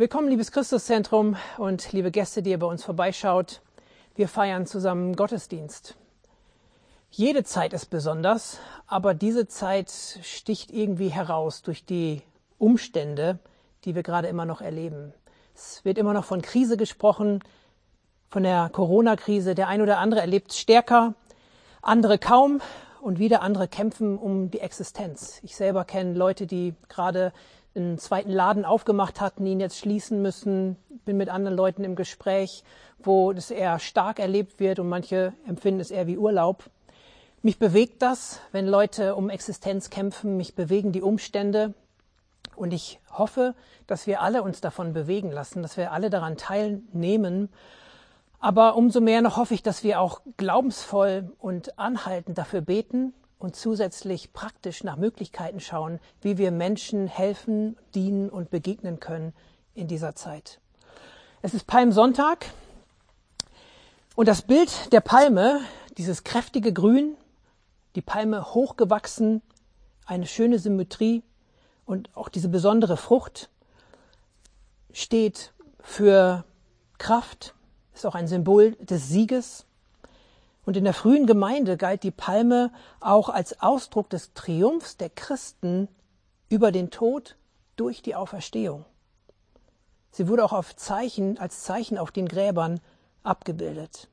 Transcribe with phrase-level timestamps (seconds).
[0.00, 3.60] Willkommen, liebes Christuszentrum und liebe Gäste, die ihr bei uns vorbeischaut.
[4.14, 5.94] Wir feiern zusammen Gottesdienst.
[7.10, 9.90] Jede Zeit ist besonders, aber diese Zeit
[10.22, 12.22] sticht irgendwie heraus durch die
[12.56, 13.40] Umstände,
[13.84, 15.12] die wir gerade immer noch erleben.
[15.54, 17.44] Es wird immer noch von Krise gesprochen,
[18.30, 19.54] von der Corona-Krise.
[19.54, 21.12] Der ein oder andere erlebt stärker,
[21.82, 22.62] andere kaum
[23.02, 25.40] und wieder andere kämpfen um die Existenz.
[25.42, 27.34] Ich selber kenne Leute, die gerade
[27.74, 30.76] einen zweiten Laden aufgemacht hatten, ihn jetzt schließen müssen.
[31.04, 32.64] Bin mit anderen Leuten im Gespräch,
[32.98, 36.64] wo das eher stark erlebt wird und manche empfinden es eher wie Urlaub.
[37.42, 40.36] Mich bewegt das, wenn Leute um Existenz kämpfen.
[40.36, 41.72] Mich bewegen die Umstände.
[42.54, 43.54] Und ich hoffe,
[43.86, 47.48] dass wir alle uns davon bewegen lassen, dass wir alle daran teilnehmen.
[48.40, 53.56] Aber umso mehr noch hoffe ich, dass wir auch glaubensvoll und anhaltend dafür beten, und
[53.56, 59.32] zusätzlich praktisch nach Möglichkeiten schauen, wie wir Menschen helfen, dienen und begegnen können
[59.74, 60.60] in dieser Zeit.
[61.42, 62.46] Es ist Palmsonntag
[64.14, 65.60] und das Bild der Palme,
[65.96, 67.16] dieses kräftige Grün,
[67.96, 69.40] die Palme hochgewachsen,
[70.04, 71.22] eine schöne Symmetrie
[71.86, 73.48] und auch diese besondere Frucht
[74.92, 76.44] steht für
[76.98, 77.54] Kraft,
[77.94, 79.64] ist auch ein Symbol des Sieges
[80.64, 85.88] und in der frühen Gemeinde galt die Palme auch als Ausdruck des Triumphs der Christen
[86.48, 87.36] über den Tod
[87.76, 88.84] durch die Auferstehung.
[90.10, 92.80] Sie wurde auch auf Zeichen, als Zeichen auf den Gräbern
[93.22, 94.08] abgebildet.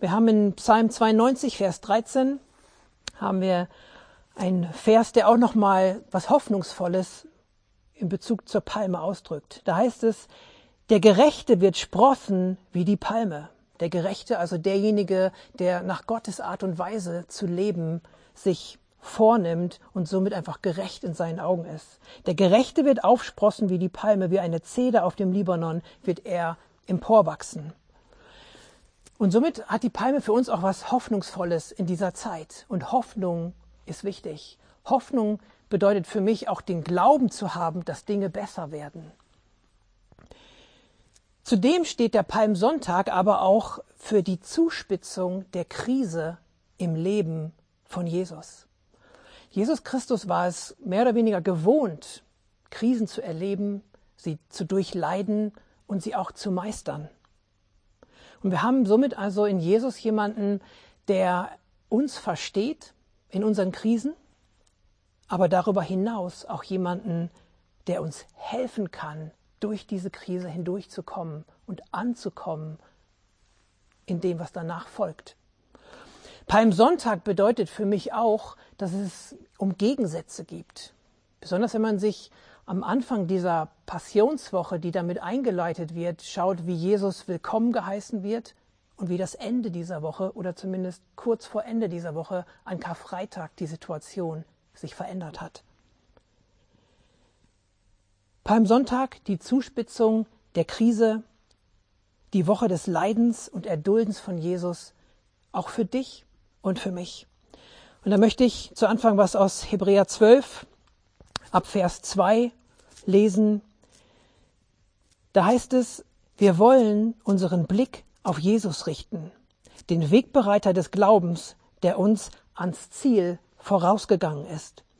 [0.00, 2.40] Wir haben in Psalm 92, Vers 13,
[3.20, 3.68] haben wir
[4.34, 7.28] einen Vers, der auch nochmal was Hoffnungsvolles
[7.94, 9.60] in Bezug zur Palme ausdrückt.
[9.64, 10.26] Da heißt es,
[10.88, 13.48] der Gerechte wird sprossen wie die Palme.
[13.82, 18.00] Der Gerechte, also derjenige, der nach Gottes Art und Weise zu leben
[18.32, 21.98] sich vornimmt und somit einfach gerecht in seinen Augen ist.
[22.26, 26.58] Der Gerechte wird aufsprossen wie die Palme, wie eine Zeder auf dem Libanon wird er
[26.86, 27.72] emporwachsen.
[29.18, 32.66] Und somit hat die Palme für uns auch was Hoffnungsvolles in dieser Zeit.
[32.68, 33.52] Und Hoffnung
[33.84, 34.58] ist wichtig.
[34.84, 35.40] Hoffnung
[35.70, 39.10] bedeutet für mich auch den Glauben zu haben, dass Dinge besser werden.
[41.42, 46.38] Zudem steht der Palmsonntag aber auch für die Zuspitzung der Krise
[46.78, 47.52] im Leben
[47.84, 48.66] von Jesus.
[49.50, 52.22] Jesus Christus war es mehr oder weniger gewohnt,
[52.70, 53.82] Krisen zu erleben,
[54.16, 55.52] sie zu durchleiden
[55.86, 57.08] und sie auch zu meistern.
[58.42, 60.60] Und wir haben somit also in Jesus jemanden,
[61.08, 61.50] der
[61.88, 62.94] uns versteht
[63.28, 64.14] in unseren Krisen,
[65.28, 67.30] aber darüber hinaus auch jemanden,
[67.88, 72.78] der uns helfen kann, durch diese Krise hindurchzukommen und anzukommen
[74.06, 75.36] in dem, was danach folgt.
[76.46, 80.92] Palmsonntag bedeutet für mich auch, dass es um Gegensätze gibt.
[81.40, 82.30] Besonders wenn man sich
[82.66, 88.54] am Anfang dieser Passionswoche, die damit eingeleitet wird, schaut, wie Jesus willkommen geheißen wird
[88.96, 93.56] und wie das Ende dieser Woche oder zumindest kurz vor Ende dieser Woche an Karfreitag
[93.56, 95.64] die Situation sich verändert hat.
[98.44, 100.26] Palmsonntag die Zuspitzung
[100.56, 101.22] der Krise,
[102.32, 104.94] die Woche des Leidens und Erduldens von Jesus,
[105.52, 106.26] auch für dich
[106.60, 107.28] und für mich.
[108.04, 110.66] Und da möchte ich zu Anfang was aus Hebräer 12
[111.52, 112.50] ab Vers 2
[113.06, 113.62] lesen.
[115.32, 116.04] Da heißt es,
[116.36, 119.30] wir wollen unseren Blick auf Jesus richten,
[119.88, 121.54] den Wegbereiter des Glaubens,
[121.84, 124.82] der uns ans Ziel vorausgegangen ist.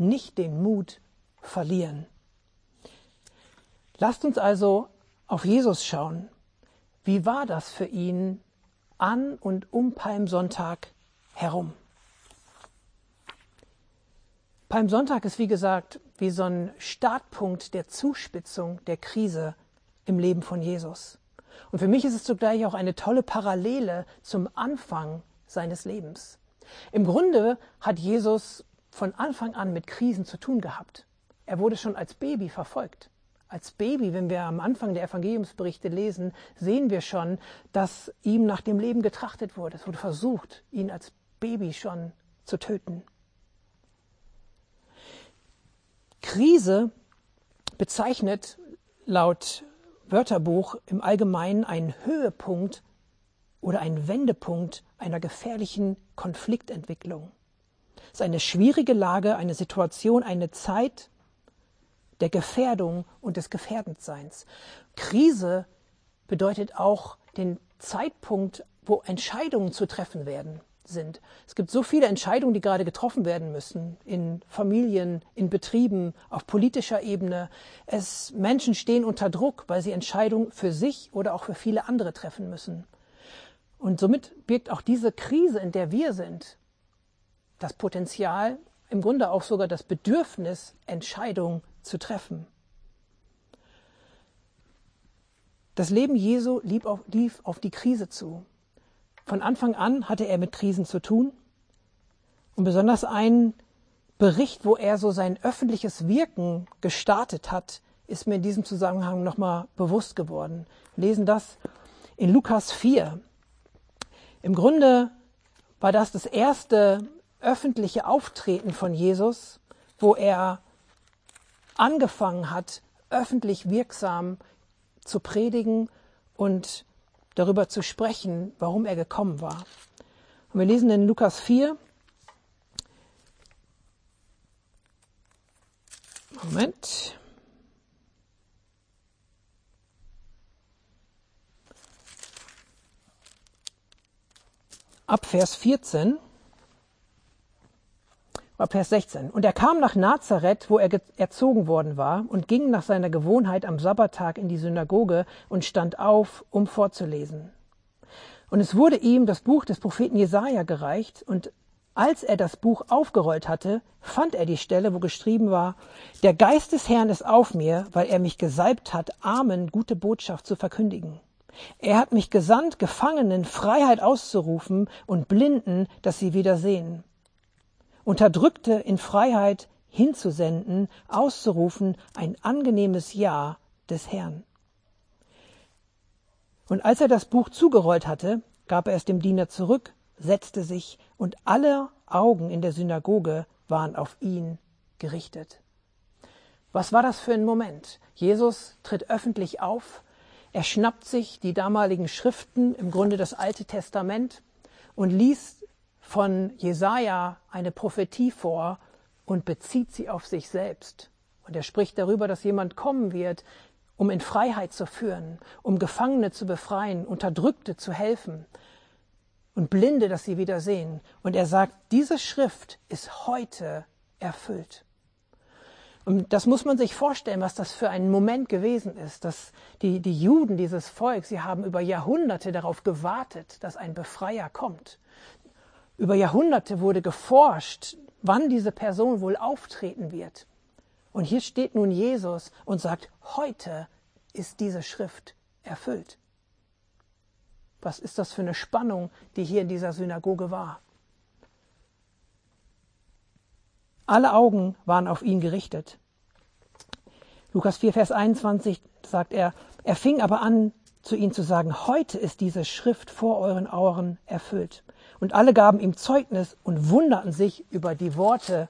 [0.00, 1.00] nicht den Mut
[1.40, 2.06] verlieren.
[3.98, 4.88] Lasst uns also
[5.26, 6.28] auf Jesus schauen.
[7.04, 8.40] Wie war das für ihn
[8.98, 10.88] an und um Palmsonntag
[11.34, 11.72] herum?
[14.68, 19.54] Palmsonntag ist wie gesagt wie so ein Startpunkt der Zuspitzung der Krise
[20.04, 21.18] im Leben von Jesus.
[21.72, 26.38] Und für mich ist es zugleich auch eine tolle Parallele zum Anfang seines Lebens.
[26.92, 31.06] Im Grunde hat Jesus von Anfang an mit Krisen zu tun gehabt.
[31.46, 33.10] Er wurde schon als Baby verfolgt.
[33.48, 37.38] Als Baby, wenn wir am Anfang der Evangeliumsberichte lesen, sehen wir schon,
[37.72, 39.76] dass ihm nach dem Leben getrachtet wurde.
[39.76, 42.12] Es wurde versucht, ihn als Baby schon
[42.44, 43.02] zu töten.
[46.22, 46.92] Krise
[47.76, 48.58] bezeichnet
[49.06, 49.64] laut
[50.06, 52.82] Wörterbuch im Allgemeinen ein Höhepunkt
[53.60, 57.32] oder ein Wendepunkt einer gefährlichen Konfliktentwicklung.
[58.08, 61.10] Es ist eine schwierige Lage, eine Situation, eine Zeit
[62.20, 64.46] der Gefährdung und des Gefährdendseins.
[64.96, 65.66] Krise
[66.28, 71.20] bedeutet auch den Zeitpunkt, wo Entscheidungen zu treffen werden sind.
[71.46, 76.46] Es gibt so viele Entscheidungen, die gerade getroffen werden müssen in Familien, in Betrieben, auf
[76.46, 77.48] politischer Ebene.
[77.86, 82.12] Es Menschen stehen unter Druck, weil sie Entscheidungen für sich oder auch für viele andere
[82.12, 82.84] treffen müssen.
[83.78, 86.58] Und somit birgt auch diese Krise, in der wir sind,
[87.60, 88.58] das Potenzial,
[88.88, 92.46] im Grunde auch sogar das Bedürfnis, Entscheidungen zu treffen.
[95.76, 98.44] Das Leben Jesu lief auf, lief auf die Krise zu.
[99.24, 101.32] Von Anfang an hatte er mit Krisen zu tun.
[102.56, 103.54] Und besonders ein
[104.18, 109.68] Bericht, wo er so sein öffentliches Wirken gestartet hat, ist mir in diesem Zusammenhang nochmal
[109.76, 110.66] bewusst geworden.
[110.96, 111.58] Wir lesen das
[112.16, 113.20] in Lukas 4.
[114.42, 115.10] Im Grunde
[115.78, 117.08] war das das erste
[117.40, 119.60] öffentliche Auftreten von Jesus,
[119.98, 120.60] wo er
[121.76, 124.38] angefangen hat, öffentlich wirksam
[125.04, 125.88] zu predigen
[126.36, 126.84] und
[127.34, 129.64] darüber zu sprechen, warum er gekommen war.
[130.52, 131.76] Und wir lesen in Lukas 4.
[136.42, 137.18] Moment.
[145.06, 146.18] Ab Vers 14
[148.68, 149.30] Vers 16.
[149.30, 153.64] Und er kam nach Nazareth, wo er erzogen worden war, und ging nach seiner Gewohnheit
[153.64, 157.50] am Sabbattag in die Synagoge und stand auf, um vorzulesen.
[158.50, 161.52] Und es wurde ihm das Buch des Propheten Jesaja gereicht, und
[161.94, 165.76] als er das Buch aufgerollt hatte, fand er die Stelle, wo geschrieben war,
[166.22, 170.46] der Geist des Herrn ist auf mir, weil er mich gesalbt hat, Armen gute Botschaft
[170.46, 171.20] zu verkündigen.
[171.78, 177.04] Er hat mich gesandt, Gefangenen Freiheit auszurufen und Blinden, dass sie wieder sehen
[178.10, 183.56] Unterdrückte in Freiheit hinzusenden, auszurufen, ein angenehmes Ja
[183.88, 184.42] des Herrn.
[186.68, 190.98] Und als er das Buch zugerollt hatte, gab er es dem Diener zurück, setzte sich,
[191.18, 194.58] und alle Augen in der Synagoge waren auf ihn
[194.98, 195.60] gerichtet.
[196.72, 198.00] Was war das für ein Moment?
[198.16, 200.02] Jesus tritt öffentlich auf,
[200.52, 204.42] er schnappt sich die damaligen Schriften, im Grunde das Alte Testament,
[204.96, 205.59] und liest
[206.10, 208.80] von Jesaja eine Prophetie vor
[209.26, 211.08] und bezieht sie auf sich selbst.
[211.46, 213.44] Und er spricht darüber, dass jemand kommen wird,
[213.96, 218.44] um in Freiheit zu führen, um Gefangene zu befreien, Unterdrückte zu helfen
[219.54, 221.00] und Blinde, dass sie wieder sehen.
[221.22, 223.84] Und er sagt, diese Schrift ist heute
[224.18, 224.84] erfüllt.
[226.04, 230.00] Und das muss man sich vorstellen, was das für ein Moment gewesen ist, dass die,
[230.00, 234.98] die Juden, dieses Volk, sie haben über Jahrhunderte darauf gewartet, dass ein Befreier kommt.
[236.00, 240.46] Über Jahrhunderte wurde geforscht, wann diese Person wohl auftreten wird.
[241.12, 243.86] Und hier steht nun Jesus und sagt, heute
[244.32, 246.16] ist diese Schrift erfüllt.
[247.82, 250.80] Was ist das für eine Spannung, die hier in dieser Synagoge war?
[254.06, 255.98] Alle Augen waren auf ihn gerichtet.
[257.52, 259.52] Lukas 4, Vers 21 sagt er,
[259.84, 264.16] er fing aber an, zu ihnen zu sagen, heute ist diese Schrift vor euren Augen
[264.24, 264.82] erfüllt.
[265.20, 268.68] Und alle gaben ihm Zeugnis und wunderten sich über die Worte,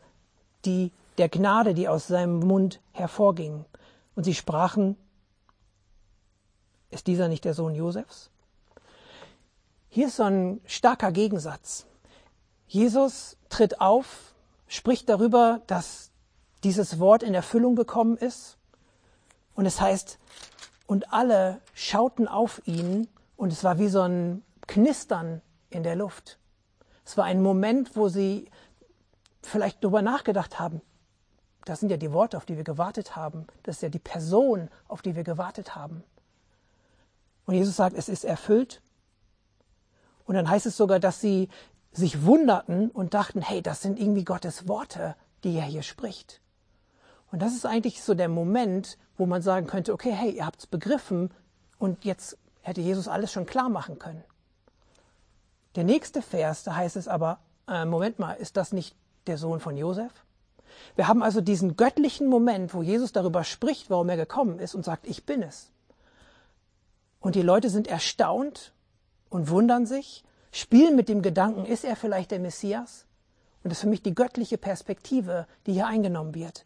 [0.64, 3.64] die der Gnade, die aus seinem Mund hervorgingen.
[4.16, 4.96] Und sie sprachen,
[6.90, 8.30] ist dieser nicht der Sohn Josefs?
[9.88, 11.86] Hier ist so ein starker Gegensatz.
[12.66, 14.34] Jesus tritt auf,
[14.66, 16.10] spricht darüber, dass
[16.64, 18.56] dieses Wort in Erfüllung gekommen ist.
[19.54, 20.18] Und es heißt,
[20.86, 26.39] und alle schauten auf ihn und es war wie so ein Knistern in der Luft.
[27.10, 28.48] Es war ein Moment, wo sie
[29.42, 30.80] vielleicht darüber nachgedacht haben.
[31.64, 33.48] Das sind ja die Worte, auf die wir gewartet haben.
[33.64, 36.04] Das ist ja die Person, auf die wir gewartet haben.
[37.46, 38.80] Und Jesus sagt, es ist erfüllt.
[40.24, 41.48] Und dann heißt es sogar, dass sie
[41.90, 46.40] sich wunderten und dachten, hey, das sind irgendwie Gottes Worte, die er hier spricht.
[47.32, 50.60] Und das ist eigentlich so der Moment, wo man sagen könnte, okay, hey, ihr habt
[50.60, 51.34] es begriffen
[51.76, 54.22] und jetzt hätte Jesus alles schon klar machen können.
[55.76, 58.96] Der nächste Vers, da heißt es aber, äh, Moment mal, ist das nicht
[59.26, 60.12] der Sohn von Josef?
[60.96, 64.84] Wir haben also diesen göttlichen Moment, wo Jesus darüber spricht, warum er gekommen ist und
[64.84, 65.70] sagt, ich bin es.
[67.20, 68.72] Und die Leute sind erstaunt
[69.28, 73.06] und wundern sich, spielen mit dem Gedanken, ist er vielleicht der Messias?
[73.62, 76.64] Und das ist für mich die göttliche Perspektive, die hier eingenommen wird.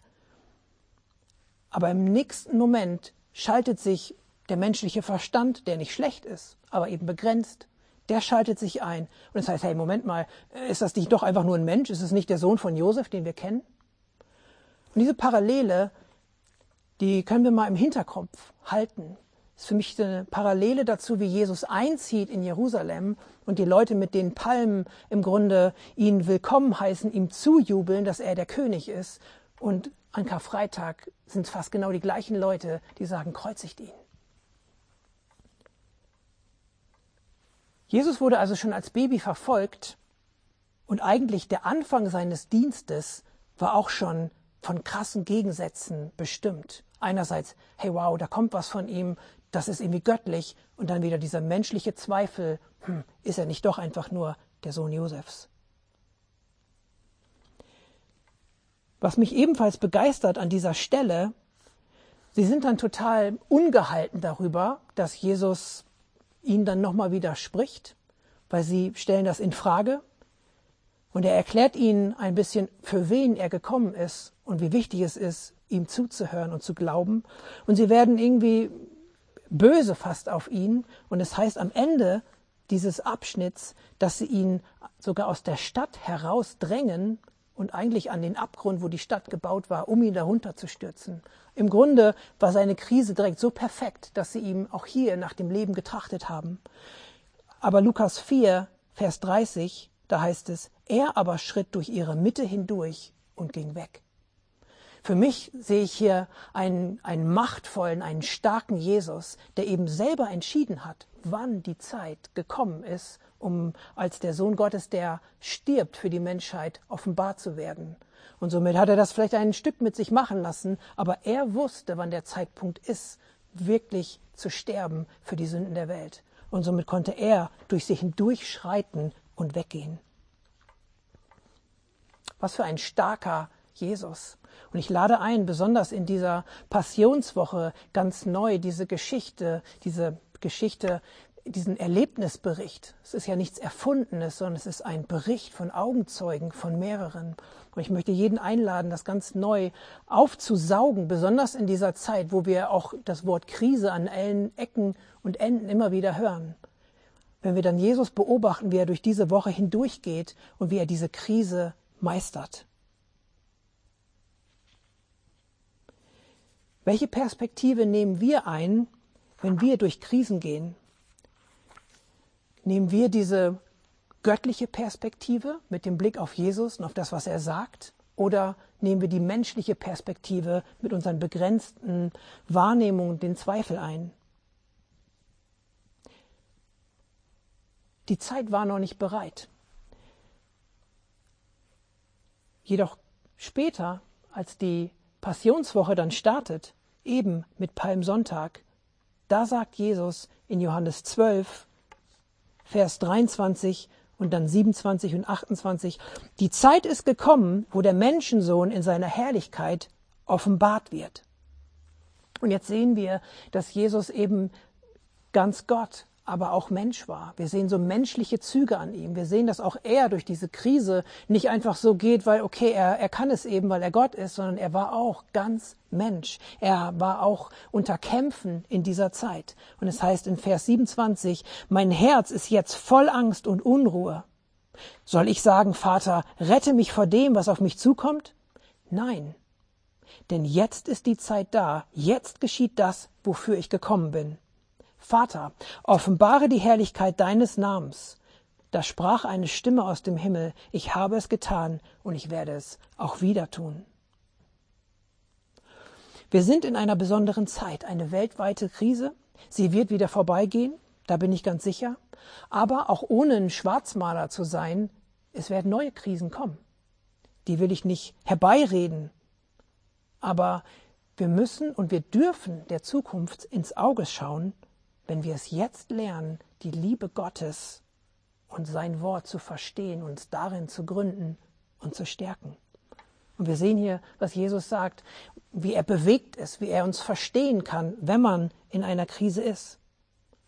[1.71, 4.15] Aber im nächsten Moment schaltet sich
[4.51, 7.67] Der menschliche Verstand, der nicht schlecht ist, aber eben begrenzt,
[8.09, 9.03] der schaltet sich ein.
[9.03, 10.27] Und das heißt, hey, Moment mal,
[10.69, 11.91] ist das nicht doch einfach nur ein Mensch?
[11.91, 13.63] Ist es nicht der Sohn von Josef, den wir kennen?
[14.95, 15.91] Und diese Parallele,
[17.01, 19.17] die können wir mal im Hinterkopf halten.
[19.55, 23.95] Das ist für mich eine Parallele dazu, wie Jesus einzieht in Jerusalem und die Leute
[23.95, 29.21] mit den Palmen im Grunde ihn willkommen heißen, ihm zujubeln, dass er der König ist.
[29.61, 33.91] Und an Karfreitag sind es fast genau die gleichen Leute, die sagen, kreuzigt ihn.
[37.87, 39.99] Jesus wurde also schon als Baby verfolgt
[40.87, 43.25] und eigentlich der Anfang seines Dienstes
[43.59, 44.31] war auch schon
[44.63, 46.85] von krassen Gegensätzen bestimmt.
[47.01, 49.17] Einerseits, hey wow, da kommt was von ihm,
[49.51, 53.79] das ist irgendwie göttlich und dann wieder dieser menschliche Zweifel, hm, ist er nicht doch
[53.79, 55.49] einfach nur der Sohn Josefs?
[59.01, 61.35] Was mich ebenfalls begeistert an dieser Stelle,
[62.33, 65.85] sie sind dann total ungehalten darüber, dass Jesus
[66.45, 67.97] ihnen dann nochmal widerspricht,
[68.51, 70.01] weil sie stellen das in Frage.
[71.13, 75.17] Und er erklärt ihnen ein bisschen, für wen er gekommen ist und wie wichtig es
[75.17, 77.23] ist, ihm zuzuhören und zu glauben.
[77.67, 78.71] Und sie werden irgendwie
[79.51, 80.85] böse fast auf ihn.
[81.09, 82.23] Und es heißt am Ende
[82.71, 84.61] dieses Abschnitts, dass sie ihn
[84.99, 87.19] sogar aus der Stadt herausdrängen
[87.55, 91.23] und eigentlich an den Abgrund, wo die Stadt gebaut war, um ihn darunter zu stürzen.
[91.55, 95.51] Im Grunde war seine Krise direkt so perfekt, dass sie ihm auch hier nach dem
[95.51, 96.61] Leben getrachtet haben.
[97.61, 103.13] Aber Lukas 4, Vers 30, da heißt es, er aber schritt durch ihre Mitte hindurch
[103.37, 104.03] und ging weg.
[105.03, 110.85] Für mich sehe ich hier einen, einen machtvollen, einen starken Jesus, der eben selber entschieden
[110.85, 116.19] hat, wann die Zeit gekommen ist, um als der Sohn Gottes, der stirbt für die
[116.19, 117.97] Menschheit, offenbar zu werden.
[118.41, 121.99] Und somit hat er das vielleicht ein Stück mit sich machen lassen, aber er wusste,
[121.99, 123.21] wann der Zeitpunkt ist,
[123.53, 126.25] wirklich zu sterben für die Sünden der Welt.
[126.51, 129.99] Und somit konnte er durch sich hindurchschreiten und weggehen.
[132.41, 134.39] Was für ein starker Jesus.
[134.73, 141.03] Und ich lade ein, besonders in dieser Passionswoche ganz neu diese Geschichte, diese Geschichte,
[141.45, 142.95] diesen Erlebnisbericht.
[143.03, 147.37] Es ist ja nichts Erfundenes, sondern es ist ein Bericht von Augenzeugen, von mehreren.
[147.75, 149.71] Und ich möchte jeden einladen, das ganz neu
[150.07, 155.39] aufzusaugen, besonders in dieser Zeit, wo wir auch das Wort Krise an allen Ecken und
[155.39, 156.55] Enden immer wieder hören.
[157.43, 161.11] Wenn wir dann Jesus beobachten, wie er durch diese Woche hindurchgeht und wie er diese
[161.11, 162.65] Krise meistert.
[166.85, 168.87] Welche Perspektive nehmen wir ein,
[169.41, 170.75] wenn wir durch Krisen gehen?
[172.65, 173.59] Nehmen wir diese
[174.23, 177.93] göttliche Perspektive mit dem Blick auf Jesus und auf das, was er sagt?
[178.17, 182.11] Oder nehmen wir die menschliche Perspektive mit unseren begrenzten
[182.49, 184.13] Wahrnehmungen den Zweifel ein?
[188.09, 189.49] Die Zeit war noch nicht bereit.
[192.63, 192.99] Jedoch
[193.37, 194.91] später, als die
[195.21, 198.63] Passionswoche dann startet, eben mit Palmsonntag,
[199.29, 201.67] da sagt Jesus in Johannes 12,
[202.75, 203.89] Vers 23
[204.19, 206.01] und dann 27 und 28,
[206.41, 209.89] die Zeit ist gekommen, wo der Menschensohn in seiner Herrlichkeit
[210.27, 211.23] offenbart wird.
[212.41, 213.21] Und jetzt sehen wir,
[213.53, 214.51] dass Jesus eben
[215.31, 217.35] ganz Gott aber auch Mensch war.
[217.37, 219.15] Wir sehen so menschliche Züge an ihm.
[219.15, 222.99] Wir sehen, dass auch er durch diese Krise nicht einfach so geht, weil, okay, er,
[222.99, 226.39] er kann es eben, weil er Gott ist, sondern er war auch ganz Mensch.
[226.61, 229.55] Er war auch unter Kämpfen in dieser Zeit.
[229.81, 234.25] Und es heißt in Vers 27, mein Herz ist jetzt voll Angst und Unruhe.
[235.05, 238.35] Soll ich sagen, Vater, rette mich vor dem, was auf mich zukommt?
[238.91, 239.35] Nein.
[240.31, 244.39] Denn jetzt ist die Zeit da, jetzt geschieht das, wofür ich gekommen bin.
[245.05, 248.17] Vater, offenbare die Herrlichkeit deines Namens.
[248.71, 252.79] Da sprach eine Stimme aus dem Himmel, ich habe es getan und ich werde es
[252.97, 253.85] auch wieder tun.
[256.31, 259.15] Wir sind in einer besonderen Zeit, eine weltweite Krise.
[259.51, 260.73] Sie wird wieder vorbeigehen,
[261.07, 261.99] da bin ich ganz sicher.
[262.49, 264.89] Aber auch ohne ein Schwarzmaler zu sein,
[265.35, 266.57] es werden neue Krisen kommen.
[267.47, 269.11] Die will ich nicht herbeireden.
[270.23, 270.65] Aber
[271.19, 274.55] wir müssen und wir dürfen der Zukunft ins Auge schauen
[275.07, 277.83] wenn wir es jetzt lernen, die Liebe Gottes
[278.49, 281.37] und sein Wort zu verstehen, uns darin zu gründen
[281.81, 282.57] und zu stärken.
[283.37, 285.03] Und wir sehen hier, was Jesus sagt,
[285.53, 289.79] wie er bewegt ist, wie er uns verstehen kann, wenn man in einer Krise ist.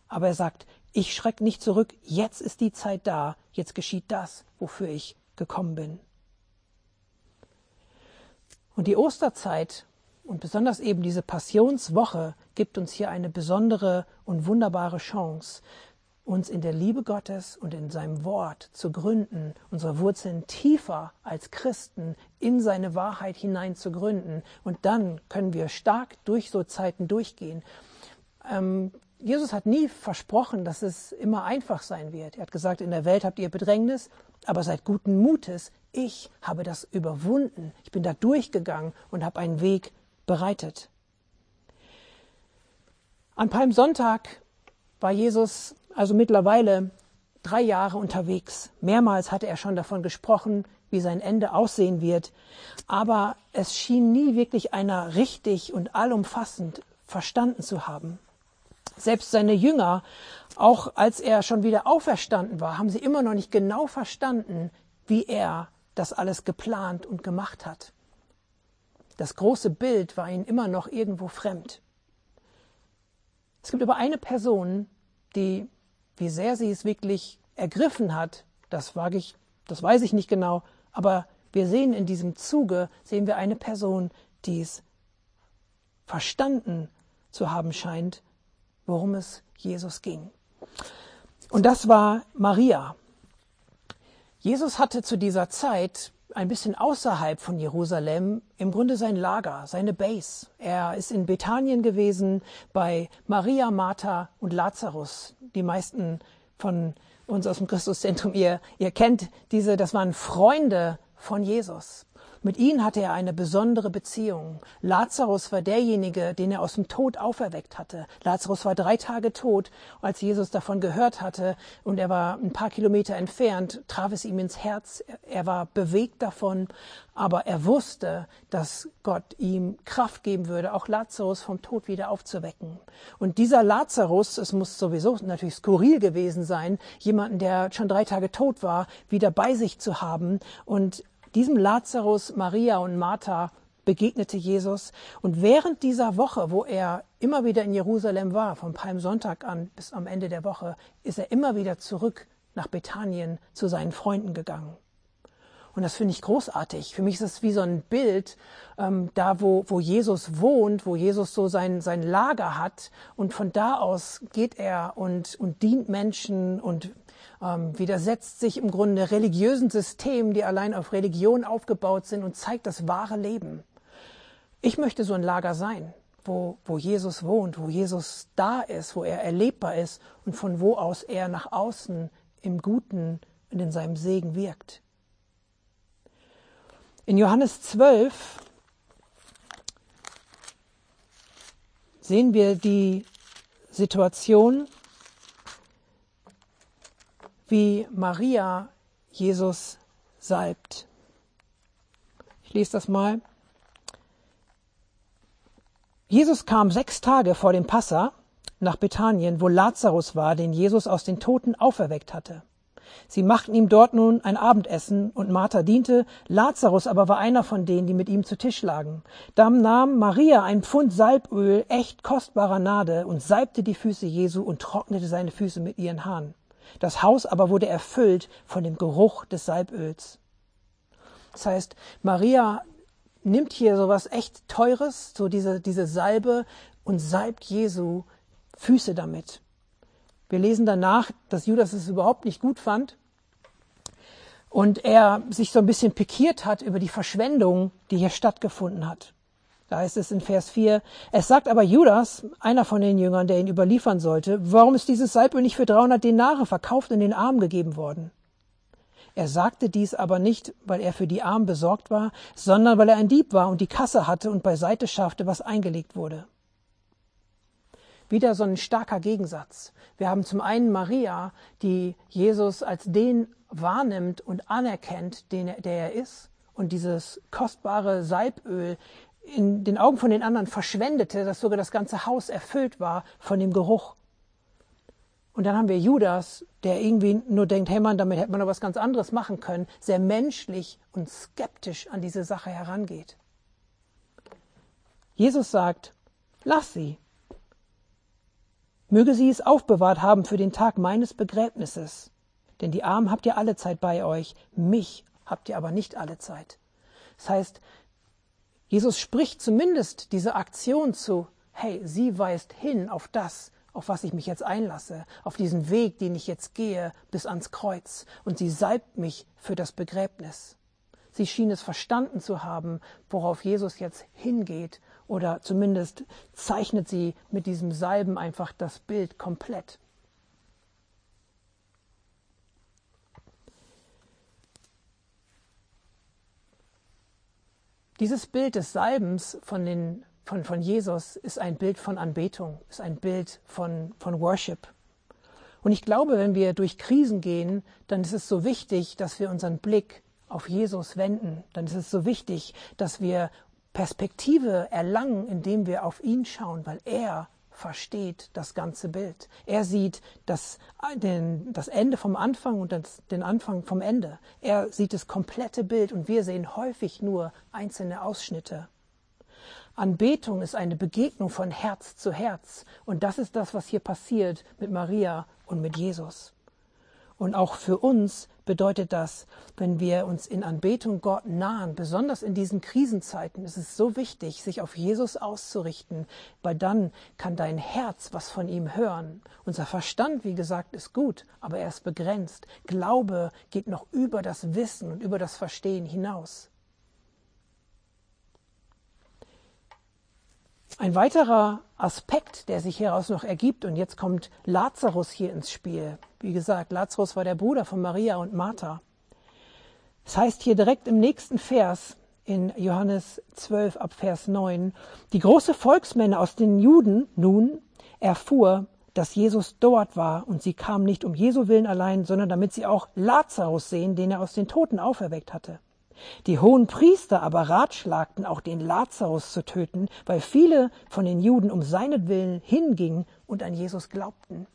[0.08, 4.44] Aber er sagt, ich schreck nicht zurück, jetzt ist die Zeit da, jetzt geschieht das,
[4.58, 6.00] wofür ich gekommen bin.
[8.76, 9.84] Und die Osterzeit
[10.25, 15.62] und besonders eben diese Passionswoche, gibt uns hier eine besondere und wunderbare Chance,
[16.25, 21.52] uns in der Liebe Gottes und in seinem Wort zu gründen, unsere Wurzeln tiefer als
[21.52, 24.42] Christen in seine Wahrheit hinein zu gründen.
[24.64, 27.62] Und dann können wir stark durch so Zeiten durchgehen.
[28.50, 32.36] Ähm, Jesus hat nie versprochen, dass es immer einfach sein wird.
[32.36, 34.10] Er hat gesagt, in der Welt habt ihr Bedrängnis,
[34.46, 35.70] aber seid guten Mutes.
[35.92, 37.72] Ich habe das überwunden.
[37.84, 39.92] Ich bin da durchgegangen und habe einen Weg
[40.26, 40.90] bereitet.
[43.38, 44.40] An Palmsonntag
[44.98, 46.90] war Jesus also mittlerweile
[47.42, 48.70] drei Jahre unterwegs.
[48.80, 52.32] Mehrmals hatte er schon davon gesprochen, wie sein Ende aussehen wird.
[52.86, 58.18] Aber es schien nie wirklich einer richtig und allumfassend verstanden zu haben.
[58.96, 60.02] Selbst seine Jünger,
[60.56, 64.70] auch als er schon wieder auferstanden war, haben sie immer noch nicht genau verstanden,
[65.06, 67.92] wie er das alles geplant und gemacht hat.
[69.18, 71.82] Das große Bild war ihnen immer noch irgendwo fremd.
[73.66, 74.88] Es gibt aber eine Person,
[75.35, 75.66] die,
[76.16, 79.35] wie sehr sie es wirklich ergriffen hat, das wage ich,
[79.66, 84.12] das weiß ich nicht genau, aber wir sehen in diesem Zuge, sehen wir eine Person,
[84.44, 84.85] die es
[86.06, 86.88] verstanden
[87.32, 88.23] zu haben scheint,
[88.87, 90.30] worum es Jesus ging.
[91.50, 92.94] Und das war Maria.
[94.38, 99.94] Jesus hatte zu dieser Zeit ein bisschen außerhalb von Jerusalem im Grunde sein Lager, seine
[99.94, 100.48] Base.
[100.58, 102.42] Er ist in Bethanien gewesen
[102.74, 105.34] bei Maria, Martha und Lazarus.
[105.54, 106.20] Die meisten
[106.58, 106.94] von
[107.26, 112.04] uns aus dem Christuszentrum, ihr, ihr kennt diese, das waren Freunde von Jesus.
[112.46, 114.60] Mit ihnen hatte er eine besondere Beziehung.
[114.80, 118.06] Lazarus war derjenige, den er aus dem Tod auferweckt hatte.
[118.22, 119.72] Lazarus war drei Tage tot.
[120.00, 124.38] Als Jesus davon gehört hatte und er war ein paar Kilometer entfernt, traf es ihm
[124.38, 125.02] ins Herz.
[125.28, 126.68] Er war bewegt davon,
[127.16, 132.78] aber er wusste, dass Gott ihm Kraft geben würde, auch Lazarus vom Tod wieder aufzuwecken.
[133.18, 138.30] Und dieser Lazarus, es muss sowieso natürlich skurril gewesen sein, jemanden, der schon drei Tage
[138.30, 141.02] tot war, wieder bei sich zu haben und
[141.36, 143.52] diesem Lazarus, Maria und Martha
[143.84, 144.92] begegnete Jesus.
[145.20, 149.92] Und während dieser Woche, wo er immer wieder in Jerusalem war, vom Palmsonntag an bis
[149.92, 154.78] am Ende der Woche, ist er immer wieder zurück nach Bethanien zu seinen Freunden gegangen.
[155.75, 156.94] Und das finde ich großartig.
[156.94, 158.38] Für mich ist es wie so ein Bild,
[158.78, 162.90] ähm, da wo, wo Jesus wohnt, wo Jesus so sein, sein Lager hat.
[163.14, 166.92] Und von da aus geht er und, und dient Menschen und
[167.43, 172.67] ähm, widersetzt sich im Grunde religiösen Systemen, die allein auf Religion aufgebaut sind und zeigt
[172.67, 173.62] das wahre Leben.
[174.62, 179.04] Ich möchte so ein Lager sein, wo, wo Jesus wohnt, wo Jesus da ist, wo
[179.04, 182.10] er erlebbar ist und von wo aus er nach außen
[182.43, 184.82] im Guten und in seinem Segen wirkt.
[187.04, 188.41] In Johannes 12
[192.00, 193.04] sehen wir die
[193.71, 194.67] Situation,
[197.49, 198.69] wie Maria
[199.11, 199.78] Jesus
[200.19, 200.87] salbt.
[202.45, 203.21] Ich lese das mal.
[206.09, 208.13] Jesus kam sechs Tage vor dem Passa
[208.61, 212.43] nach Bethanien, wo Lazarus war, den Jesus aus den Toten auferweckt hatte.
[213.09, 217.67] Sie machten ihm dort nun ein Abendessen, und Martha diente, Lazarus aber war einer von
[217.67, 219.02] denen, die mit ihm zu Tisch lagen.
[219.35, 224.61] Dann nahm Maria ein Pfund Salböl, echt kostbarer Nade, und salbte die Füße Jesu und
[224.61, 226.35] trocknete seine Füße mit ihren Haaren.
[226.78, 230.18] Das Haus aber wurde erfüllt von dem Geruch des Salböls.
[231.32, 232.62] Das heißt, Maria
[233.24, 236.46] nimmt hier so was echt Teures, so diese, diese Salbe,
[236.84, 238.04] und salbt Jesu
[238.56, 239.42] Füße damit.
[240.28, 242.96] Wir lesen danach, dass Judas es überhaupt nicht gut fand
[244.48, 249.12] und er sich so ein bisschen pikiert hat über die Verschwendung, die hier stattgefunden hat.
[249.68, 253.40] Da heißt es in Vers 4, es sagt aber Judas, einer von den Jüngern, der
[253.40, 257.40] ihn überliefern sollte, warum ist dieses Salböl nicht für 300 Denare verkauft und den Armen
[257.40, 258.12] gegeben worden?
[259.16, 262.96] Er sagte dies aber nicht, weil er für die Armen besorgt war, sondern weil er
[262.96, 266.26] ein Dieb war und die Kasse hatte und beiseite schaffte, was eingelegt wurde.
[268.08, 269.72] Wieder so ein starker Gegensatz.
[269.96, 275.72] Wir haben zum einen Maria, die Jesus als den wahrnimmt und anerkennt, den er, der
[275.72, 278.76] er ist, und dieses kostbare Salböl
[279.34, 283.39] in den Augen von den anderen verschwendete, dass sogar das ganze Haus erfüllt war von
[283.41, 283.97] dem Geruch.
[285.32, 288.47] Und dann haben wir Judas, der irgendwie nur denkt, hey Mann, damit hätte man noch
[288.47, 293.19] was ganz anderes machen können, sehr menschlich und skeptisch an diese Sache herangeht.
[295.15, 295.93] Jesus sagt,
[296.45, 296.99] lass sie.
[298.89, 302.10] Möge sie es aufbewahrt haben für den Tag meines Begräbnisses.
[302.60, 306.17] Denn die Armen habt ihr alle Zeit bei euch, mich habt ihr aber nicht alle
[306.19, 306.58] Zeit.
[307.19, 307.60] Das heißt,
[308.68, 314.12] Jesus spricht zumindest diese Aktion zu hey, sie weist hin auf das, auf was ich
[314.12, 318.04] mich jetzt einlasse, auf diesen Weg, den ich jetzt gehe, bis ans Kreuz.
[318.24, 320.56] Und sie salbt mich für das Begräbnis.
[321.12, 327.46] Sie schien es verstanden zu haben, worauf Jesus jetzt hingeht, oder zumindest zeichnet sie mit
[327.46, 329.78] diesem Salben einfach das Bild komplett.
[338.00, 342.80] Dieses Bild des Salbens von den von, von Jesus ist ein Bild von Anbetung, ist
[342.80, 344.67] ein Bild von, von Worship.
[345.63, 349.30] Und ich glaube, wenn wir durch Krisen gehen, dann ist es so wichtig, dass wir
[349.30, 351.45] unseren Blick auf Jesus wenden.
[351.52, 353.30] Dann ist es so wichtig, dass wir
[353.73, 359.28] Perspektive erlangen, indem wir auf ihn schauen, weil er versteht das ganze Bild.
[359.47, 360.58] Er sieht das,
[360.95, 364.19] den, das Ende vom Anfang und das, den Anfang vom Ende.
[364.42, 368.69] Er sieht das komplette Bild und wir sehen häufig nur einzelne Ausschnitte.
[369.75, 372.66] Anbetung ist eine Begegnung von Herz zu Herz.
[372.84, 376.35] Und das ist das, was hier passiert mit Maria und mit Jesus.
[377.18, 379.26] Und auch für uns bedeutet das,
[379.56, 384.42] wenn wir uns in Anbetung Gott nahen, besonders in diesen Krisenzeiten, ist es so wichtig,
[384.42, 386.06] sich auf Jesus auszurichten,
[386.42, 389.22] weil dann kann dein Herz was von ihm hören.
[389.44, 392.46] Unser Verstand, wie gesagt, ist gut, aber er ist begrenzt.
[392.66, 396.50] Glaube geht noch über das Wissen und über das Verstehen hinaus.
[400.78, 405.97] Ein weiterer Aspekt, der sich hieraus noch ergibt, und jetzt kommt Lazarus hier ins Spiel.
[406.21, 408.82] Wie gesagt, Lazarus war der Bruder von Maria und Martha.
[410.04, 414.75] Es das heißt hier direkt im nächsten Vers in Johannes 12 ab Vers 9,
[415.15, 417.58] die große Volksmenge aus den Juden nun
[417.99, 422.52] erfuhr, dass Jesus dort war, und sie kamen nicht um Jesu willen allein, sondern damit
[422.52, 425.58] sie auch Lazarus sehen, den er aus den Toten auferweckt hatte.
[426.26, 431.50] Die hohen Priester aber ratschlagten auch den Lazarus zu töten, weil viele von den Juden
[431.50, 434.47] um seinetwillen hingingen und an Jesus glaubten.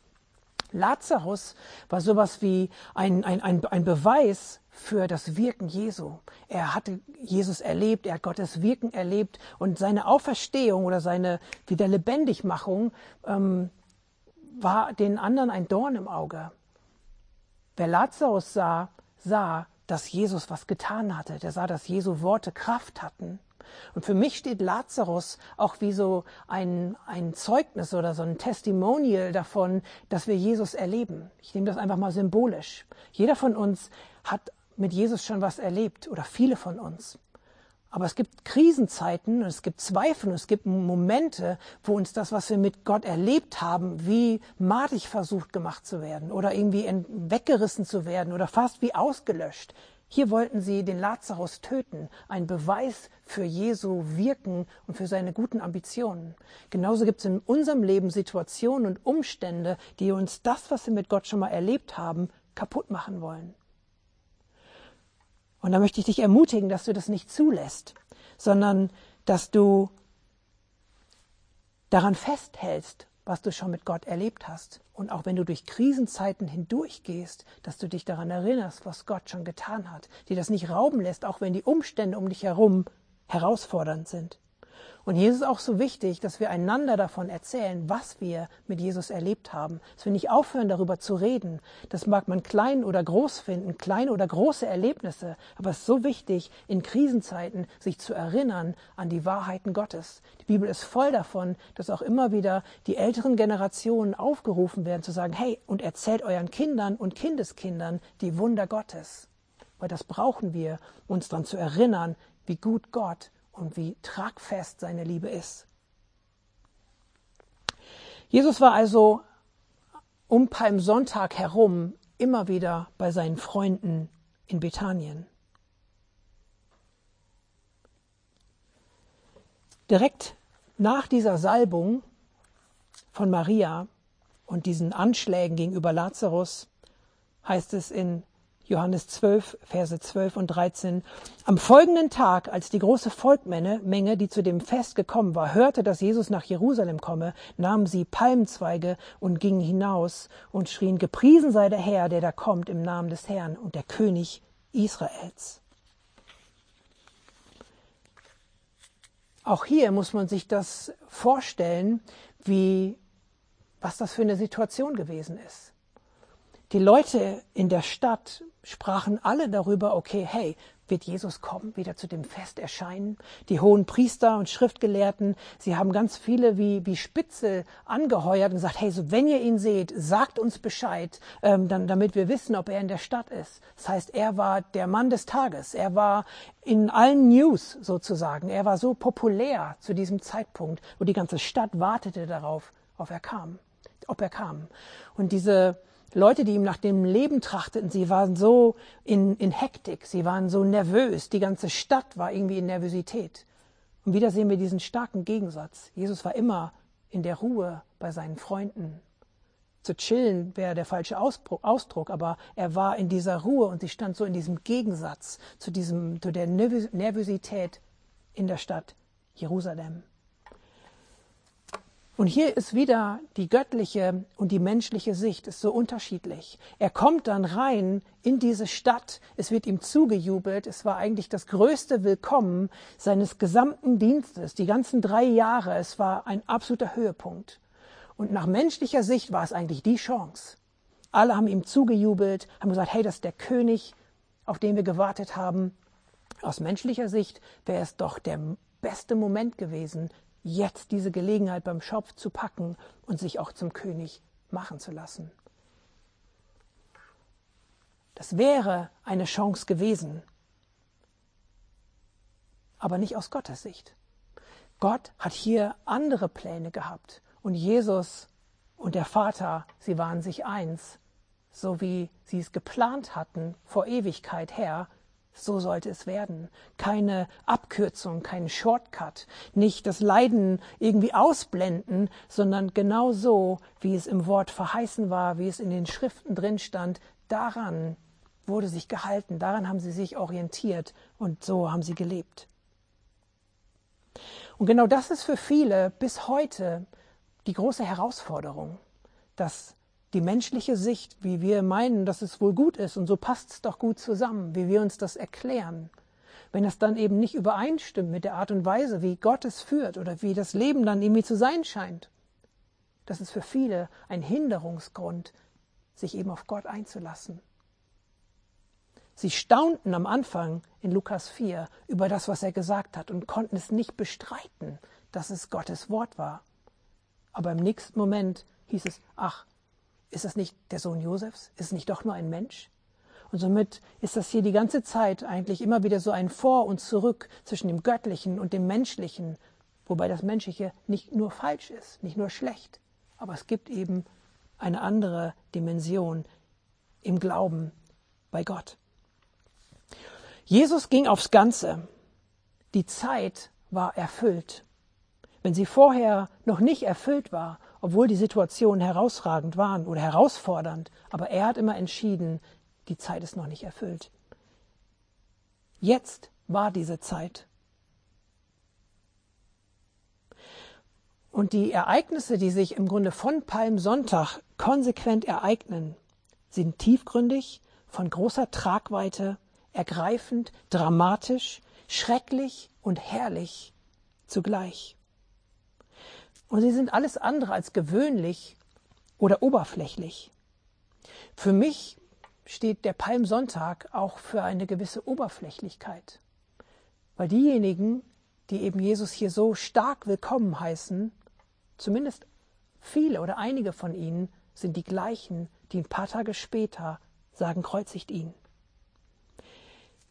[0.72, 1.54] Lazarus
[1.88, 6.14] war sowas wie ein, ein, ein, ein Beweis für das Wirken Jesu.
[6.48, 12.92] Er hatte Jesus erlebt, er hat Gottes Wirken erlebt und seine Auferstehung oder seine Wiederlebendigmachung
[13.26, 13.70] ähm,
[14.60, 16.50] war den anderen ein Dorn im Auge.
[17.76, 21.38] Wer Lazarus sah, sah, dass Jesus was getan hatte.
[21.38, 23.38] Der sah, dass Jesu Worte Kraft hatten.
[23.94, 29.32] Und für mich steht Lazarus auch wie so ein, ein Zeugnis oder so ein Testimonial
[29.32, 31.30] davon, dass wir Jesus erleben.
[31.42, 32.86] Ich nehme das einfach mal symbolisch.
[33.12, 33.90] Jeder von uns
[34.24, 37.18] hat mit Jesus schon was erlebt oder viele von uns.
[37.94, 42.32] Aber es gibt Krisenzeiten und es gibt Zweifel und es gibt Momente, wo uns das,
[42.32, 47.84] was wir mit Gott erlebt haben, wie madig versucht gemacht zu werden oder irgendwie weggerissen
[47.84, 49.74] zu werden oder fast wie ausgelöscht.
[50.08, 55.60] Hier wollten sie den Lazarus töten, ein Beweis für Jesu Wirken und für seine guten
[55.60, 56.34] Ambitionen.
[56.70, 61.10] Genauso gibt es in unserem Leben Situationen und Umstände, die uns das, was wir mit
[61.10, 63.54] Gott schon mal erlebt haben, kaputt machen wollen.
[65.62, 67.94] Und da möchte ich dich ermutigen, dass du das nicht zulässt,
[68.36, 68.90] sondern
[69.24, 69.90] dass du
[71.88, 74.80] daran festhältst, was du schon mit Gott erlebt hast.
[74.92, 79.44] Und auch wenn du durch Krisenzeiten hindurchgehst, dass du dich daran erinnerst, was Gott schon
[79.44, 82.84] getan hat, dir das nicht rauben lässt, auch wenn die Umstände um dich herum
[83.28, 84.40] herausfordernd sind.
[85.04, 88.80] Und hier ist es auch so wichtig, dass wir einander davon erzählen, was wir mit
[88.80, 89.80] Jesus erlebt haben.
[89.96, 91.60] Dass wir nicht aufhören, darüber zu reden.
[91.88, 95.36] Das mag man klein oder groß finden, kleine oder große Erlebnisse.
[95.56, 100.22] Aber es ist so wichtig, in Krisenzeiten sich zu erinnern an die Wahrheiten Gottes.
[100.40, 105.10] Die Bibel ist voll davon, dass auch immer wieder die älteren Generationen aufgerufen werden, zu
[105.10, 109.26] sagen, hey, und erzählt euren Kindern und Kindeskindern die Wunder Gottes.
[109.80, 112.14] Weil das brauchen wir, uns daran zu erinnern,
[112.46, 115.66] wie gut Gott und wie tragfest seine Liebe ist.
[118.28, 119.20] Jesus war also
[120.26, 124.08] um Palmsonntag herum immer wieder bei seinen Freunden
[124.46, 125.26] in Bethanien.
[129.90, 130.36] Direkt
[130.78, 132.02] nach dieser Salbung
[133.12, 133.86] von Maria
[134.46, 136.68] und diesen Anschlägen gegenüber Lazarus
[137.46, 138.22] heißt es in
[138.66, 141.02] Johannes 12, Verse 12 und 13.
[141.44, 146.00] Am folgenden Tag, als die große Volkmenge, die zu dem Fest gekommen war, hörte, dass
[146.00, 151.80] Jesus nach Jerusalem komme, nahmen sie Palmzweige und gingen hinaus und schrien, gepriesen sei der
[151.80, 155.60] Herr, der da kommt im Namen des Herrn und der König Israels.
[159.44, 162.00] Auch hier muss man sich das vorstellen,
[162.44, 162.96] wie,
[163.80, 165.72] was das für eine Situation gewesen ist.
[166.70, 170.56] Die Leute in der Stadt sprachen alle darüber, okay, hey,
[170.88, 173.16] wird Jesus kommen, wieder zu dem Fest erscheinen?
[173.48, 178.80] Die hohen Priester und Schriftgelehrten, sie haben ganz viele wie, wie Spitzel angeheuert und gesagt,
[178.80, 182.68] hey, so wenn ihr ihn seht, sagt uns Bescheid, ähm, dann, damit wir wissen, ob
[182.68, 183.62] er in der Stadt ist.
[183.76, 185.74] Das heißt, er war der Mann des Tages.
[185.74, 186.26] Er war
[186.62, 188.50] in allen News sozusagen.
[188.50, 193.20] Er war so populär zu diesem Zeitpunkt, wo die ganze Stadt wartete darauf, ob er
[193.20, 193.58] kam,
[194.08, 194.68] ob er kam.
[195.16, 195.78] Und diese,
[196.14, 200.50] Leute, die ihm nach dem Leben trachteten, sie waren so in, in Hektik, sie waren
[200.50, 203.46] so nervös, die ganze Stadt war irgendwie in Nervosität.
[204.04, 205.90] Und wieder sehen wir diesen starken Gegensatz.
[205.94, 206.72] Jesus war immer
[207.08, 209.00] in der Ruhe bei seinen Freunden.
[209.82, 214.16] Zu chillen wäre der falsche Ausdruck, aber er war in dieser Ruhe und sie stand
[214.16, 217.80] so in diesem Gegensatz zu, diesem, zu der Nervosität
[218.34, 218.94] in der Stadt
[219.34, 220.02] Jerusalem.
[222.22, 226.56] Und hier ist wieder die göttliche und die menschliche Sicht ist so unterschiedlich.
[226.78, 231.48] Er kommt dann rein in diese Stadt, es wird ihm zugejubelt, es war eigentlich das
[231.48, 237.58] größte Willkommen seines gesamten Dienstes, die ganzen drei Jahre, es war ein absoluter Höhepunkt.
[238.16, 240.58] Und nach menschlicher Sicht war es eigentlich die Chance.
[241.10, 243.94] Alle haben ihm zugejubelt, haben gesagt, hey, das ist der König,
[244.44, 245.74] auf den wir gewartet haben.
[246.40, 248.38] Aus menschlicher Sicht wäre es doch der
[248.80, 250.10] beste Moment gewesen,
[250.42, 252.76] jetzt diese Gelegenheit beim Schopf zu packen
[253.06, 255.30] und sich auch zum König machen zu lassen.
[258.14, 260.22] Das wäre eine Chance gewesen,
[262.78, 263.94] aber nicht aus Gottes Sicht.
[264.80, 268.28] Gott hat hier andere Pläne gehabt und Jesus
[268.76, 270.98] und der Vater, sie waren sich eins,
[271.52, 274.88] so wie sie es geplant hatten vor Ewigkeit her,
[275.34, 276.48] so sollte es werden.
[276.76, 284.26] Keine Abkürzung, kein Shortcut, nicht das Leiden irgendwie ausblenden, sondern genau so, wie es im
[284.26, 287.96] Wort verheißen war, wie es in den Schriften drin stand, daran
[288.46, 292.48] wurde sich gehalten, daran haben sie sich orientiert und so haben sie gelebt.
[294.58, 296.86] Und genau das ist für viele bis heute
[297.46, 298.78] die große Herausforderung,
[299.36, 299.74] dass
[300.12, 303.62] die menschliche Sicht, wie wir meinen, dass es wohl gut ist und so passt es
[303.62, 305.90] doch gut zusammen, wie wir uns das erklären.
[306.52, 309.96] Wenn das dann eben nicht übereinstimmt mit der Art und Weise, wie Gott es führt
[309.96, 312.10] oder wie das Leben dann irgendwie zu sein scheint,
[313.06, 315.32] das ist für viele ein Hinderungsgrund,
[315.94, 317.40] sich eben auf Gott einzulassen.
[319.14, 323.56] Sie staunten am Anfang in Lukas 4 über das, was er gesagt hat und konnten
[323.56, 324.78] es nicht bestreiten,
[325.10, 326.42] dass es Gottes Wort war.
[327.32, 329.46] Aber im nächsten Moment hieß es, ach,
[330.12, 331.50] ist das nicht der Sohn Josefs?
[331.56, 332.70] Ist es nicht doch nur ein Mensch?
[333.32, 336.80] Und somit ist das hier die ganze Zeit eigentlich immer wieder so ein Vor und
[336.80, 339.38] Zurück zwischen dem Göttlichen und dem Menschlichen,
[339.86, 342.78] wobei das Menschliche nicht nur falsch ist, nicht nur schlecht,
[343.16, 344.04] aber es gibt eben
[344.58, 346.26] eine andere Dimension
[347.00, 347.72] im Glauben
[348.30, 348.76] bei Gott.
[350.44, 351.88] Jesus ging aufs Ganze.
[352.74, 354.64] Die Zeit war erfüllt.
[355.42, 361.30] Wenn sie vorher noch nicht erfüllt war, obwohl die Situationen herausragend waren oder herausfordernd, aber
[361.30, 362.40] er hat immer entschieden,
[362.88, 364.10] die Zeit ist noch nicht erfüllt.
[365.80, 367.48] Jetzt war diese Zeit.
[371.32, 375.96] Und die Ereignisse, die sich im Grunde von Palmsonntag konsequent ereignen,
[376.50, 379.38] sind tiefgründig, von großer Tragweite,
[379.72, 383.72] ergreifend, dramatisch, schrecklich und herrlich
[384.28, 384.96] zugleich.
[386.52, 388.58] Und sie sind alles andere als gewöhnlich
[389.16, 390.30] oder oberflächlich.
[391.34, 391.96] Für mich
[392.44, 396.20] steht der Palmsonntag auch für eine gewisse Oberflächlichkeit.
[397.16, 398.02] Weil diejenigen,
[398.50, 401.10] die eben Jesus hier so stark willkommen heißen,
[401.78, 402.26] zumindest
[402.82, 407.00] viele oder einige von ihnen sind die gleichen, die ein paar Tage später
[407.32, 408.34] sagen, kreuzigt ihn.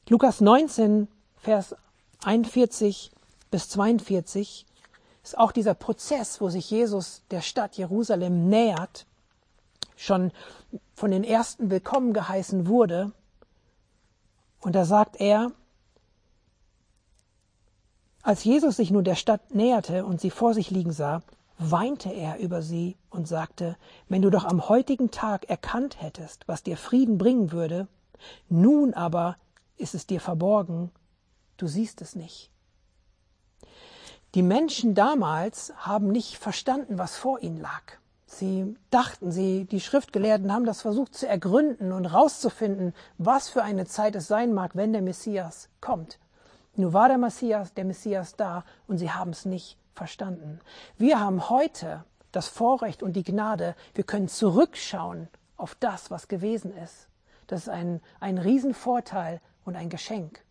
[0.09, 1.75] Lukas 19, Vers
[2.23, 3.11] 41
[3.51, 4.65] bis 42
[5.23, 9.05] ist auch dieser Prozess, wo sich Jesus der Stadt Jerusalem nähert,
[9.95, 10.31] schon
[10.95, 13.11] von den ersten willkommen geheißen wurde.
[14.61, 15.51] Und da sagt er,
[18.23, 21.21] als Jesus sich nun der Stadt näherte und sie vor sich liegen sah,
[21.57, 23.77] weinte er über sie und sagte,
[24.09, 27.87] wenn du doch am heutigen Tag erkannt hättest, was dir Frieden bringen würde,
[28.49, 29.37] nun aber
[29.77, 30.91] ist es dir verborgen,
[31.57, 32.50] du siehst es nicht.
[34.33, 37.81] Die Menschen damals haben nicht verstanden, was vor ihnen lag.
[38.25, 43.85] Sie dachten, sie, die Schriftgelehrten haben das versucht zu ergründen und rauszufinden, was für eine
[43.85, 46.17] Zeit es sein mag, wenn der Messias kommt.
[46.75, 50.61] Nur war der Messias, der Messias da und sie haben es nicht verstanden.
[50.97, 56.73] Wir haben heute das Vorrecht und die Gnade, wir können zurückschauen auf das, was gewesen
[56.77, 57.09] ist.
[57.47, 60.41] Das ist ein, ein Riesenvorteil und ein Geschenk.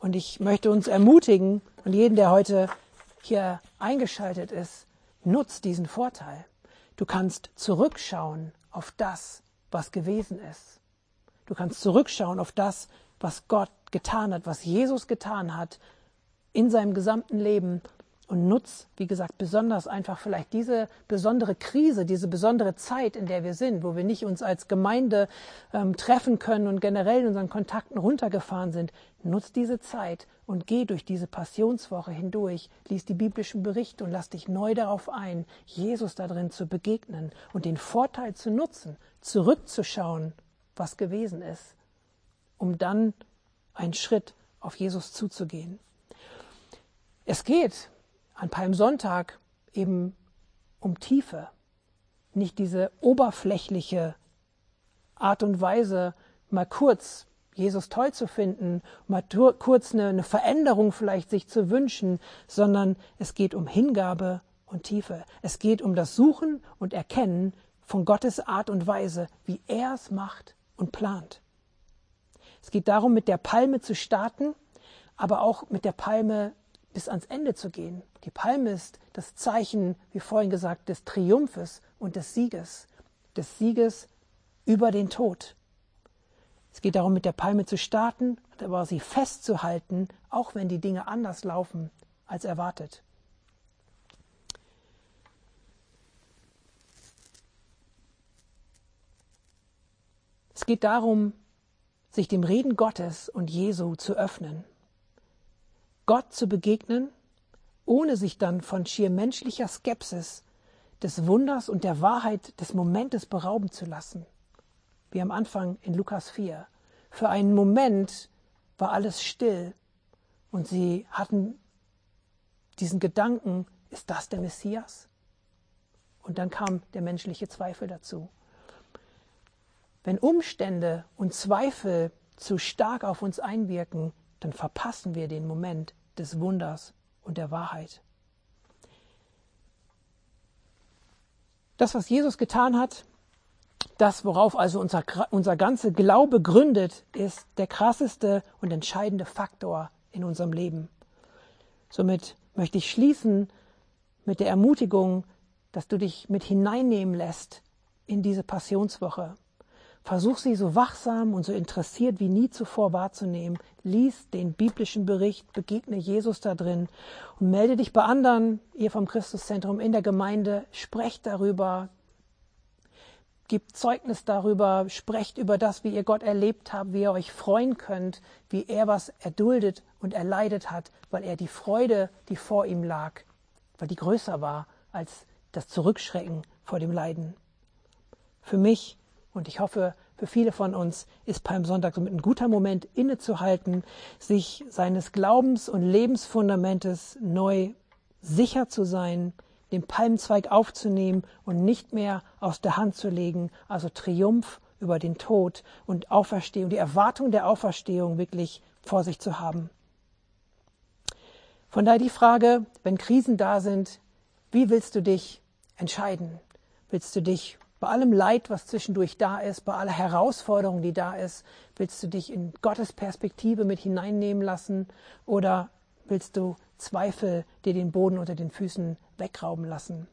[0.00, 2.68] Und ich möchte uns ermutigen und jeden, der heute
[3.22, 4.86] hier eingeschaltet ist,
[5.24, 6.44] nutzt diesen Vorteil.
[6.96, 10.80] Du kannst zurückschauen auf das, was gewesen ist.
[11.46, 12.88] Du kannst zurückschauen auf das,
[13.20, 15.78] was Gott getan hat, was Jesus getan hat
[16.52, 17.82] in seinem gesamten Leben
[18.28, 23.42] und nutz, wie gesagt, besonders einfach vielleicht diese besondere Krise, diese besondere Zeit, in der
[23.42, 25.28] wir sind, wo wir nicht uns als Gemeinde
[25.72, 28.92] ähm, treffen können und generell in unseren Kontakten runtergefahren sind.
[29.22, 34.28] Nutz diese Zeit und geh durch diese Passionswoche hindurch, lies die biblischen Berichte und lass
[34.28, 40.34] dich neu darauf ein, Jesus darin zu begegnen und den Vorteil zu nutzen, zurückzuschauen,
[40.76, 41.74] was gewesen ist,
[42.58, 43.14] um dann
[43.72, 45.78] einen Schritt auf Jesus zuzugehen.
[47.24, 47.88] Es geht
[48.38, 49.38] an Palmsonntag
[49.72, 50.16] eben
[50.80, 51.48] um Tiefe,
[52.34, 54.14] nicht diese oberflächliche
[55.16, 56.14] Art und Weise,
[56.48, 59.24] mal kurz Jesus toll zu finden, mal
[59.58, 65.24] kurz eine, eine Veränderung vielleicht sich zu wünschen, sondern es geht um Hingabe und Tiefe.
[65.42, 67.52] Es geht um das Suchen und Erkennen
[67.84, 71.40] von Gottes Art und Weise, wie er es macht und plant.
[72.62, 74.54] Es geht darum, mit der Palme zu starten,
[75.16, 76.52] aber auch mit der Palme
[76.92, 78.02] bis ans Ende zu gehen.
[78.24, 82.86] Die Palme ist das Zeichen, wie vorhin gesagt, des Triumphes und des Sieges,
[83.36, 84.08] des Sieges
[84.64, 85.54] über den Tod.
[86.72, 91.08] Es geht darum, mit der Palme zu starten, aber sie festzuhalten, auch wenn die Dinge
[91.08, 91.90] anders laufen
[92.26, 93.02] als erwartet.
[100.54, 101.32] Es geht darum,
[102.10, 104.64] sich dem Reden Gottes und Jesu zu öffnen.
[106.08, 107.10] Gott zu begegnen,
[107.84, 110.42] ohne sich dann von schier menschlicher Skepsis
[111.02, 114.24] des Wunders und der Wahrheit des Momentes berauben zu lassen.
[115.10, 116.66] Wie am Anfang in Lukas 4.
[117.10, 118.30] Für einen Moment
[118.78, 119.74] war alles still
[120.50, 121.60] und sie hatten
[122.78, 125.10] diesen Gedanken, ist das der Messias?
[126.22, 128.30] Und dann kam der menschliche Zweifel dazu.
[130.04, 136.40] Wenn Umstände und Zweifel zu stark auf uns einwirken, dann verpassen wir den Moment des
[136.40, 138.02] Wunders und der Wahrheit.
[141.76, 143.04] Das, was Jesus getan hat,
[143.98, 150.24] das, worauf also unser, unser ganzer Glaube gründet, ist der krasseste und entscheidende Faktor in
[150.24, 150.88] unserem Leben.
[151.90, 153.48] Somit möchte ich schließen
[154.24, 155.24] mit der Ermutigung,
[155.72, 157.62] dass du dich mit hineinnehmen lässt
[158.06, 159.36] in diese Passionswoche.
[160.08, 163.58] Versuch sie so wachsam und so interessiert wie nie zuvor wahrzunehmen.
[163.82, 166.88] Lies den biblischen Bericht, begegne Jesus da drin
[167.38, 171.90] und melde dich bei anderen, ihr vom Christuszentrum in der Gemeinde, sprecht darüber,
[173.48, 177.76] gebt Zeugnis darüber, sprecht über das, wie ihr Gott erlebt habt, wie ihr euch freuen
[177.76, 182.82] könnt, wie er was erduldet und erleidet hat, weil er die Freude, die vor ihm
[182.82, 183.20] lag,
[183.76, 187.34] weil die größer war als das Zurückschrecken vor dem Leiden.
[188.40, 188.97] Für mich
[189.38, 193.84] und ich hoffe, für viele von uns ist Palmsonntag somit ein guter Moment, innezuhalten,
[194.18, 197.70] sich seines Glaubens und Lebensfundamentes neu
[198.20, 199.32] sicher zu sein,
[199.70, 205.18] den Palmzweig aufzunehmen und nicht mehr aus der Hand zu legen, also Triumph über den
[205.18, 209.70] Tod und Auferstehung, die Erwartung der Auferstehung wirklich vor sich zu haben.
[211.70, 214.00] Von daher die Frage, wenn Krisen da sind,
[214.50, 215.40] wie willst du dich
[215.76, 216.40] entscheiden?
[216.90, 221.14] Willst du dich bei allem Leid, was zwischendurch da ist, bei aller Herausforderung, die da
[221.14, 221.44] ist,
[221.76, 224.88] willst du dich in Gottes Perspektive mit hineinnehmen lassen
[225.26, 225.70] oder
[226.06, 230.06] willst du Zweifel dir den Boden unter den Füßen wegrauben lassen?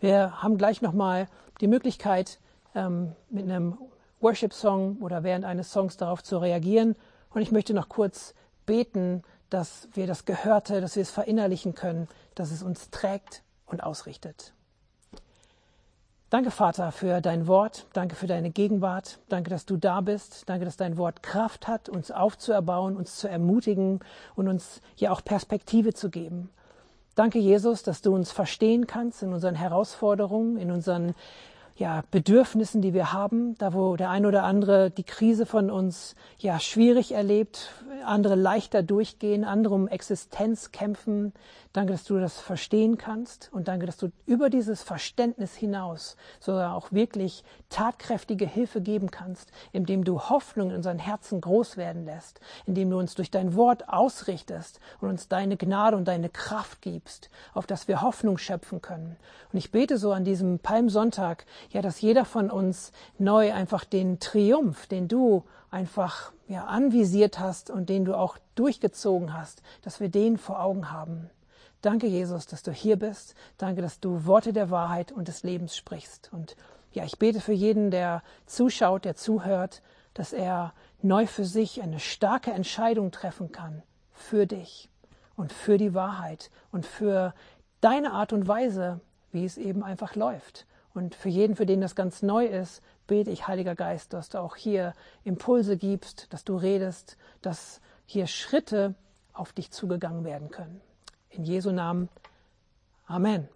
[0.00, 1.28] Wir haben gleich nochmal
[1.60, 2.38] die Möglichkeit,
[2.74, 3.78] ähm, mit einem
[4.20, 6.96] Worship-Song oder während eines Songs darauf zu reagieren.
[7.30, 8.34] Und ich möchte noch kurz
[8.66, 13.82] beten, dass wir das Gehörte, dass wir es verinnerlichen können, dass es uns trägt und
[13.82, 14.54] ausrichtet.
[16.34, 17.86] Danke, Vater, für dein Wort.
[17.92, 19.20] Danke für deine Gegenwart.
[19.28, 20.48] Danke, dass du da bist.
[20.48, 24.00] Danke, dass dein Wort Kraft hat, uns aufzuerbauen, uns zu ermutigen
[24.34, 26.50] und uns ja auch Perspektive zu geben.
[27.14, 31.14] Danke, Jesus, dass du uns verstehen kannst in unseren Herausforderungen, in unseren
[31.76, 36.14] ja, Bedürfnissen, die wir haben, da wo der ein oder andere die Krise von uns
[36.38, 37.72] ja schwierig erlebt,
[38.04, 41.32] andere leichter durchgehen, andere um Existenz kämpfen.
[41.72, 46.76] Danke, dass du das verstehen kannst und danke, dass du über dieses Verständnis hinaus sogar
[46.76, 52.38] auch wirklich tatkräftige Hilfe geben kannst, indem du Hoffnung in unseren Herzen groß werden lässt,
[52.66, 57.30] indem du uns durch dein Wort ausrichtest und uns deine Gnade und deine Kraft gibst,
[57.52, 59.16] auf dass wir Hoffnung schöpfen können.
[59.52, 64.20] Und ich bete so an diesem Palmsonntag, ja, dass jeder von uns neu einfach den
[64.20, 70.08] Triumph, den du einfach ja, anvisiert hast und den du auch durchgezogen hast, dass wir
[70.08, 71.30] den vor Augen haben.
[71.82, 73.34] Danke, Jesus, dass du hier bist.
[73.58, 76.30] Danke, dass du Worte der Wahrheit und des Lebens sprichst.
[76.32, 76.56] Und
[76.92, 79.82] ja, ich bete für jeden, der zuschaut, der zuhört,
[80.14, 83.82] dass er neu für sich eine starke Entscheidung treffen kann.
[84.12, 84.88] Für dich
[85.36, 87.34] und für die Wahrheit und für
[87.80, 89.00] deine Art und Weise,
[89.32, 90.66] wie es eben einfach läuft.
[90.94, 94.38] Und für jeden, für den das ganz neu ist, bete ich, Heiliger Geist, dass du
[94.38, 98.94] auch hier Impulse gibst, dass du redest, dass hier Schritte
[99.32, 100.80] auf dich zugegangen werden können.
[101.30, 102.08] In Jesu Namen.
[103.06, 103.48] Amen.